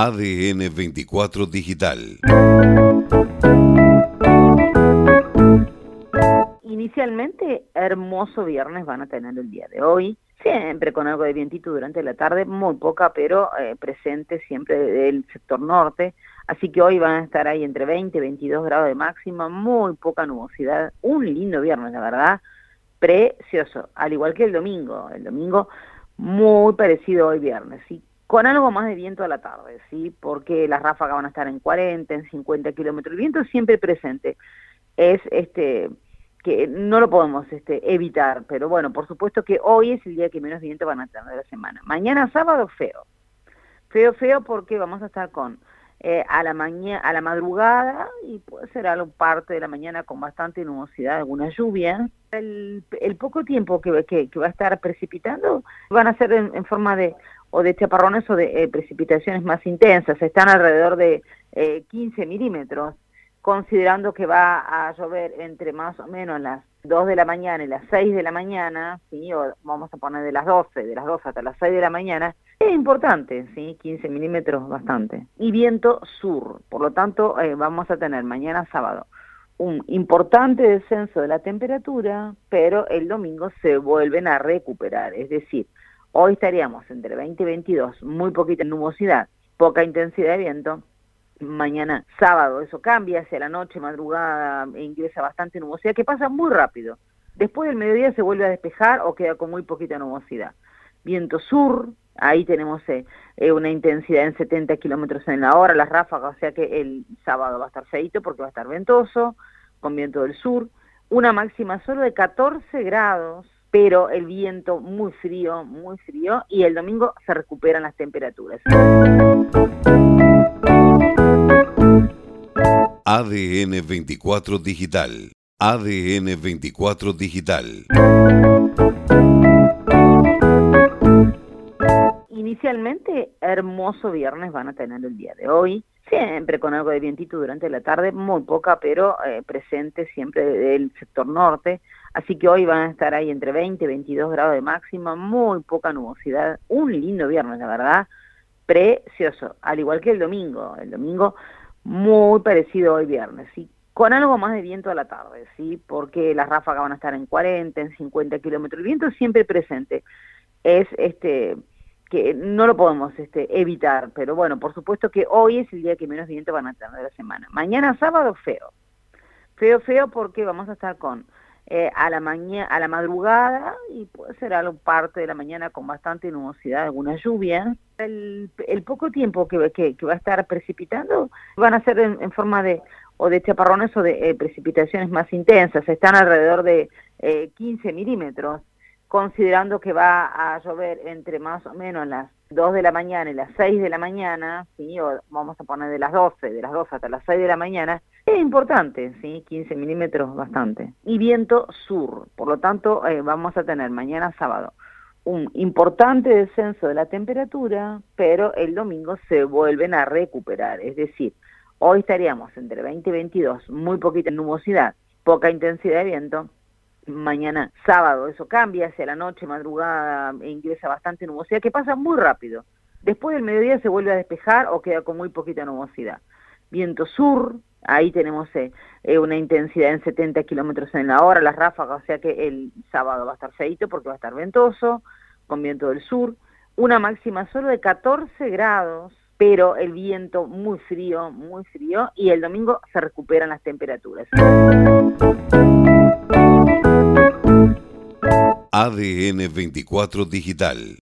ADN 0.00 0.72
24 0.72 1.46
Digital. 1.46 1.98
Inicialmente, 6.62 7.64
hermoso 7.74 8.44
viernes 8.44 8.86
van 8.86 9.02
a 9.02 9.08
tener 9.08 9.36
el 9.36 9.50
día 9.50 9.66
de 9.66 9.82
hoy, 9.82 10.16
siempre 10.40 10.92
con 10.92 11.08
algo 11.08 11.24
de 11.24 11.32
vientito 11.32 11.72
durante 11.72 12.04
la 12.04 12.14
tarde, 12.14 12.44
muy 12.44 12.76
poca, 12.76 13.12
pero 13.12 13.50
eh, 13.58 13.74
presente 13.74 14.38
siempre 14.46 14.78
del 14.78 15.26
sector 15.32 15.58
norte, 15.58 16.14
así 16.46 16.70
que 16.70 16.80
hoy 16.80 17.00
van 17.00 17.22
a 17.22 17.24
estar 17.24 17.48
ahí 17.48 17.64
entre 17.64 17.84
20 17.84 18.16
y 18.16 18.20
22 18.20 18.64
grados 18.66 18.86
de 18.86 18.94
máxima, 18.94 19.48
muy 19.48 19.96
poca 19.96 20.26
nubosidad, 20.26 20.92
un 21.02 21.24
lindo 21.26 21.60
viernes, 21.60 21.92
la 21.92 22.00
verdad, 22.00 22.40
precioso, 23.00 23.88
al 23.96 24.12
igual 24.12 24.32
que 24.34 24.44
el 24.44 24.52
domingo, 24.52 25.10
el 25.12 25.24
domingo 25.24 25.68
muy 26.18 26.74
parecido 26.74 27.26
hoy 27.26 27.40
viernes, 27.40 27.80
¿sí? 27.88 28.00
Con 28.28 28.46
algo 28.46 28.70
más 28.70 28.86
de 28.86 28.94
viento 28.94 29.24
a 29.24 29.28
la 29.28 29.38
tarde, 29.38 29.78
¿sí? 29.88 30.14
porque 30.20 30.68
las 30.68 30.82
ráfagas 30.82 31.16
van 31.16 31.24
a 31.24 31.28
estar 31.28 31.48
en 31.48 31.60
40, 31.60 32.12
en 32.12 32.28
50 32.28 32.72
kilómetros, 32.72 33.12
el 33.12 33.18
viento 33.18 33.42
siempre 33.44 33.78
presente, 33.78 34.36
es 34.98 35.20
este 35.30 35.88
que 36.44 36.66
no 36.68 37.00
lo 37.00 37.08
podemos 37.08 37.50
este, 37.50 37.92
evitar, 37.92 38.44
pero 38.46 38.68
bueno, 38.68 38.92
por 38.92 39.08
supuesto 39.08 39.42
que 39.42 39.58
hoy 39.62 39.92
es 39.92 40.06
el 40.06 40.14
día 40.14 40.28
que 40.28 40.42
menos 40.42 40.60
viento 40.60 40.84
van 40.84 41.00
a 41.00 41.06
tener 41.06 41.26
de 41.26 41.36
la 41.36 41.42
semana. 41.44 41.80
Mañana 41.84 42.30
sábado 42.30 42.68
feo, 42.68 43.06
feo, 43.88 44.12
feo 44.12 44.42
porque 44.42 44.78
vamos 44.78 45.02
a 45.02 45.06
estar 45.06 45.30
con 45.30 45.58
eh, 46.00 46.24
a 46.28 46.44
la 46.44 46.54
mañana, 46.54 47.00
a 47.00 47.12
la 47.12 47.20
madrugada 47.20 48.08
y 48.24 48.38
puede 48.38 48.68
ser 48.68 48.86
algo 48.86 49.08
parte 49.10 49.54
de 49.54 49.60
la 49.60 49.66
mañana 49.66 50.04
con 50.04 50.20
bastante 50.20 50.64
nubosidad, 50.64 51.16
alguna 51.16 51.48
lluvia. 51.48 52.08
El, 52.30 52.84
poco 53.18 53.42
tiempo 53.42 53.80
que, 53.80 53.90
va 53.90 54.46
a 54.46 54.50
estar 54.50 54.78
precipitando 54.78 55.64
van 55.90 56.06
a 56.06 56.16
ser 56.16 56.32
en, 56.32 56.64
forma 56.66 56.94
de 56.94 57.16
o 57.50 57.62
de 57.62 57.74
chaparrones 57.74 58.28
o 58.30 58.36
de 58.36 58.62
eh, 58.62 58.68
precipitaciones 58.68 59.42
más 59.42 59.64
intensas, 59.66 60.20
están 60.20 60.48
alrededor 60.48 60.96
de 60.96 61.22
eh, 61.52 61.84
15 61.90 62.26
milímetros 62.26 62.94
considerando 63.40 64.12
que 64.12 64.26
va 64.26 64.88
a 64.88 64.92
llover 64.94 65.34
entre 65.38 65.72
más 65.72 65.98
o 66.00 66.06
menos 66.06 66.40
las 66.40 66.62
2 66.84 67.06
de 67.06 67.16
la 67.16 67.24
mañana 67.24 67.64
y 67.64 67.66
las 67.66 67.82
6 67.90 68.14
de 68.14 68.22
la 68.22 68.30
mañana, 68.30 69.00
¿sí? 69.10 69.32
o 69.32 69.54
vamos 69.62 69.92
a 69.92 69.96
poner 69.96 70.22
de 70.22 70.32
las 70.32 70.44
12, 70.44 70.84
de 70.84 70.94
las 70.94 71.06
12 71.06 71.28
hasta 71.28 71.42
las 71.42 71.56
6 71.58 71.72
de 71.72 71.80
la 71.80 71.90
mañana, 71.90 72.34
es 72.58 72.70
importante, 72.72 73.46
¿sí? 73.54 73.78
15 73.80 74.08
milímetros 74.08 74.68
bastante. 74.68 75.26
Y 75.38 75.50
viento 75.50 76.00
sur, 76.20 76.60
por 76.68 76.82
lo 76.82 76.90
tanto 76.90 77.40
eh, 77.40 77.54
vamos 77.54 77.90
a 77.90 77.96
tener 77.96 78.24
mañana 78.24 78.66
sábado 78.70 79.06
un 79.58 79.82
importante 79.88 80.62
descenso 80.62 81.20
de 81.20 81.28
la 81.28 81.40
temperatura, 81.40 82.32
pero 82.48 82.86
el 82.88 83.08
domingo 83.08 83.50
se 83.60 83.76
vuelven 83.76 84.28
a 84.28 84.38
recuperar, 84.38 85.14
es 85.14 85.28
decir, 85.28 85.66
hoy 86.12 86.34
estaríamos 86.34 86.90
entre 86.90 87.16
20 87.16 87.42
y 87.42 87.46
22, 87.46 88.02
muy 88.02 88.30
poquita 88.30 88.64
nubosidad, 88.64 89.28
poca 89.56 89.84
intensidad 89.84 90.32
de 90.32 90.38
viento, 90.38 90.82
mañana 91.40 92.04
sábado, 92.18 92.60
eso 92.60 92.80
cambia 92.80 93.20
hacia 93.20 93.38
la 93.38 93.48
noche, 93.48 93.80
madrugada, 93.80 94.66
e 94.74 94.82
ingresa 94.82 95.22
bastante 95.22 95.60
nubosidad, 95.60 95.94
que 95.94 96.04
pasa 96.04 96.28
muy 96.28 96.50
rápido. 96.50 96.98
Después 97.36 97.68
del 97.68 97.78
mediodía 97.78 98.12
se 98.14 98.22
vuelve 98.22 98.44
a 98.44 98.50
despejar 98.50 99.00
o 99.00 99.14
queda 99.14 99.36
con 99.36 99.50
muy 99.50 99.62
poquita 99.62 99.98
nubosidad. 99.98 100.54
Viento 101.04 101.38
sur, 101.38 101.90
ahí 102.16 102.44
tenemos 102.44 102.82
eh, 102.88 103.04
eh, 103.36 103.52
una 103.52 103.70
intensidad 103.70 104.24
en 104.24 104.36
70 104.36 104.76
kilómetros 104.78 105.26
en 105.28 105.42
la 105.42 105.52
hora, 105.52 105.74
las 105.74 105.88
ráfagas, 105.88 106.36
o 106.36 106.38
sea 106.38 106.52
que 106.52 106.80
el 106.80 107.04
sábado 107.24 107.58
va 107.58 107.66
a 107.66 107.68
estar 107.68 107.86
feito 107.86 108.20
porque 108.20 108.42
va 108.42 108.46
a 108.46 108.50
estar 108.50 108.66
ventoso, 108.66 109.36
con 109.80 109.94
viento 109.94 110.22
del 110.22 110.34
sur. 110.34 110.68
Una 111.10 111.32
máxima 111.32 111.80
solo 111.84 112.02
de 112.02 112.12
14 112.12 112.82
grados, 112.82 113.46
pero 113.70 114.10
el 114.10 114.26
viento 114.26 114.80
muy 114.80 115.12
frío, 115.12 115.64
muy 115.64 115.98
frío, 115.98 116.44
y 116.48 116.62
el 116.62 116.74
domingo 116.74 117.14
se 117.26 117.34
recuperan 117.34 117.82
las 117.82 117.94
temperaturas. 117.96 118.60
ADN 123.04 123.86
24 123.86 124.58
Digital. 124.58 125.32
ADN 125.58 126.40
24 126.40 127.12
Digital. 127.12 127.86
Inicialmente, 132.30 133.30
hermoso 133.40 134.10
viernes 134.10 134.52
van 134.52 134.68
a 134.68 134.72
tener 134.72 135.04
el 135.04 135.16
día 135.16 135.34
de 135.34 135.48
hoy, 135.48 135.84
siempre 136.08 136.58
con 136.58 136.74
algo 136.74 136.90
de 136.90 137.00
vientito 137.00 137.38
durante 137.38 137.68
la 137.68 137.80
tarde, 137.80 138.12
muy 138.12 138.42
poca, 138.42 138.78
pero 138.80 139.16
eh, 139.24 139.42
presente 139.44 140.06
siempre 140.14 140.44
del 140.44 140.92
sector 140.98 141.26
norte, 141.26 141.80
así 142.18 142.36
que 142.36 142.48
hoy 142.48 142.66
van 142.66 142.88
a 142.88 142.90
estar 142.90 143.14
ahí 143.14 143.30
entre 143.30 143.52
20 143.52 143.84
y 143.84 143.86
22 143.86 144.32
grados 144.32 144.54
de 144.54 144.60
máxima, 144.60 145.14
muy 145.14 145.60
poca 145.60 145.92
nubosidad, 145.92 146.58
un 146.66 146.90
lindo 146.90 147.28
viernes, 147.28 147.60
la 147.60 147.68
verdad, 147.68 148.08
precioso, 148.66 149.54
al 149.62 149.78
igual 149.78 150.00
que 150.00 150.10
el 150.10 150.18
domingo, 150.18 150.74
el 150.80 150.90
domingo 150.90 151.36
muy 151.84 152.40
parecido 152.40 152.94
hoy 152.94 153.06
viernes, 153.06 153.48
¿sí? 153.54 153.70
con 153.94 154.12
algo 154.12 154.36
más 154.36 154.52
de 154.52 154.62
viento 154.62 154.90
a 154.90 154.96
la 154.96 155.04
tarde, 155.04 155.46
¿sí? 155.56 155.80
porque 155.86 156.34
las 156.34 156.48
ráfagas 156.48 156.82
van 156.82 156.92
a 156.92 156.96
estar 156.96 157.14
en 157.14 157.26
40, 157.26 157.80
en 157.80 157.96
50 157.96 158.40
kilómetros, 158.40 158.80
el 158.80 158.86
viento 158.86 159.10
siempre 159.12 159.44
presente, 159.44 160.02
es 160.64 160.88
este 160.98 161.56
que 162.10 162.34
no 162.34 162.66
lo 162.66 162.76
podemos 162.76 163.16
este, 163.18 163.60
evitar, 163.60 164.10
pero 164.12 164.34
bueno, 164.34 164.58
por 164.58 164.74
supuesto 164.74 165.10
que 165.10 165.24
hoy 165.30 165.58
es 165.58 165.72
el 165.72 165.82
día 165.82 165.94
que 165.94 166.08
menos 166.08 166.26
viento 166.26 166.52
van 166.52 166.66
a 166.66 166.74
tener 166.74 166.96
de 166.96 167.02
la 167.02 167.10
semana. 167.10 167.46
Mañana 167.52 167.96
sábado 167.98 168.34
feo, 168.34 168.72
feo, 169.56 169.78
feo 169.80 170.08
porque 170.08 170.44
vamos 170.44 170.68
a 170.70 170.72
estar 170.72 170.96
con 170.96 171.26
eh, 171.70 171.90
a 171.94 172.08
la 172.08 172.18
mañana, 172.18 172.64
a 172.64 172.80
la 172.80 172.88
madrugada 172.88 173.76
y 173.90 174.06
puede 174.06 174.34
ser 174.38 174.54
algo 174.54 174.78
parte 174.78 175.20
de 175.20 175.26
la 175.26 175.34
mañana 175.34 175.68
con 175.68 175.86
bastante 175.86 176.30
nubosidad, 176.30 176.84
alguna 176.84 177.16
lluvia. 177.16 177.76
El, 177.98 178.50
poco 178.86 179.10
tiempo 179.10 179.46
que, 179.46 179.70
que, 179.70 180.06
va 180.06 180.14
a 180.14 180.16
estar 180.16 180.46
precipitando 180.46 181.30
van 181.58 181.74
a 181.74 181.84
ser 181.84 181.98
en, 181.98 182.32
forma 182.32 182.62
de 182.62 182.80
o 183.18 183.28
de 183.28 183.42
chaparrones 183.42 183.94
o 183.98 184.02
de 184.02 184.30
eh, 184.30 184.34
precipitaciones 184.34 185.10
más 185.10 185.30
intensas, 185.30 185.86
están 185.86 186.16
alrededor 186.16 186.62
de 186.62 186.88
eh, 187.18 187.50
15 187.56 187.92
milímetros, 187.92 188.62
considerando 189.06 189.78
que 189.78 189.92
va 189.92 190.54
a 190.54 190.62
llover 190.62 191.00
entre 191.04 191.38
más 191.38 191.66
o 191.66 191.74
menos 191.74 192.06
las 192.06 192.30
2 192.50 192.72
de 192.74 192.82
la 192.82 192.92
mañana 192.92 193.30
y 193.30 193.34
las 193.34 193.50
6 193.56 193.80
de 193.80 193.88
la 193.88 193.98
mañana, 193.98 194.66
¿sí? 194.76 194.98
o 195.00 195.20
vamos 195.30 195.58
a 195.60 195.64
poner 195.64 195.90
de 195.90 195.98
las 195.98 196.12
12, 196.12 196.50
de 196.50 196.62
las 196.62 196.72
12 196.72 196.94
hasta 196.94 197.08
las 197.08 197.22
6 197.26 197.38
de 197.38 197.46
la 197.46 197.56
mañana, 197.56 198.02
es 198.26 198.38
importante, 198.38 199.14
¿sí? 199.20 199.44
15 199.48 199.74
milímetros 199.74 200.34
bastante. 200.34 200.92
Y 201.04 201.18
viento 201.18 201.66
sur, 201.86 202.28
por 202.36 202.48
lo 202.48 202.58
tanto 202.58 203.06
eh, 203.06 203.22
vamos 203.22 203.56
a 203.56 203.64
tener 203.64 203.90
mañana 203.90 204.34
sábado 204.38 204.72
un 205.28 205.50
importante 205.52 206.30
descenso 206.30 206.88
de 206.88 206.94
la 206.94 207.04
temperatura, 207.04 208.00
pero 208.16 208.54
el 208.54 208.74
domingo 208.74 209.18
se 209.28 209.44
vuelven 209.44 209.92
a 209.92 210.06
recuperar, 210.06 210.80
es 210.80 210.96
decir, 210.96 211.34
hoy 211.78 212.00
estaríamos 212.00 212.56
entre 212.56 212.80
20 212.80 213.10
y 213.10 213.12
22, 213.12 213.68
muy 213.68 213.98
poquita 213.98 214.30
nubosidad, 214.30 214.94
poca 215.24 215.50
intensidad 215.50 215.98
de 215.98 216.04
viento, 216.04 216.48
mañana 217.08 217.72
sábado 217.86 218.28
eso 218.28 218.46
cambia 218.46 218.88
hacia 218.88 219.06
la 219.06 219.16
noche, 219.16 219.46
madrugada 219.46 220.34
ingresa 220.44 220.88
bastante 220.88 221.26
nubosidad 221.26 221.60
que 221.60 221.70
pasa 221.70 221.96
muy 221.96 222.16
rápido. 222.16 222.64
Después 223.02 223.34
del 223.34 223.44
mediodía 223.44 223.78
se 223.80 223.88
vuelve 223.88 224.12
a 224.12 224.16
despejar 224.16 224.66
o 224.70 224.82
queda 224.82 225.02
con 225.02 225.16
muy 225.16 225.28
poquita 225.28 225.64
nubosidad. 225.64 226.20
Viento 226.70 227.06
sur, 227.06 227.56
ahí 227.82 228.10
tenemos 228.10 228.48
eh, 228.54 228.72
eh, 229.04 229.18
una 229.18 229.36
intensidad 229.36 229.92
en 229.92 230.02
70 230.02 230.42
kilómetros 230.44 230.94
en 230.94 231.06
la 231.06 231.24
hora, 231.24 231.40
las 231.40 231.56
ráfagas, 231.56 232.02
o 232.02 232.06
sea 232.06 232.18
que 232.18 232.48
el 232.48 232.72
sábado 232.92 233.24
va 233.24 233.32
a 233.32 233.34
estar 233.34 233.52
feito 233.52 233.88
porque 233.88 234.08
va 234.08 234.14
a 234.14 234.16
estar 234.16 234.34
ventoso, 234.34 235.02
con 235.46 235.62
viento 235.62 235.88
del 235.88 236.02
sur. 236.02 236.34
Una 236.76 236.98
máxima 236.98 237.50
solo 237.50 237.68
de 237.68 237.80
14 237.80 238.50
grados, 238.50 239.12
pero 239.36 239.76
el 239.76 239.92
viento 239.92 240.46
muy 240.46 240.78
frío, 240.80 241.30
muy 241.30 241.64
frío, 241.64 242.10
y 242.14 242.30
el 242.30 242.40
domingo 242.40 242.80
se 242.92 243.00
recuperan 243.00 243.48
las 243.48 243.62
temperaturas. 243.62 244.28
ADN 248.80 249.48
24 249.48 250.24
Digital 250.24 251.02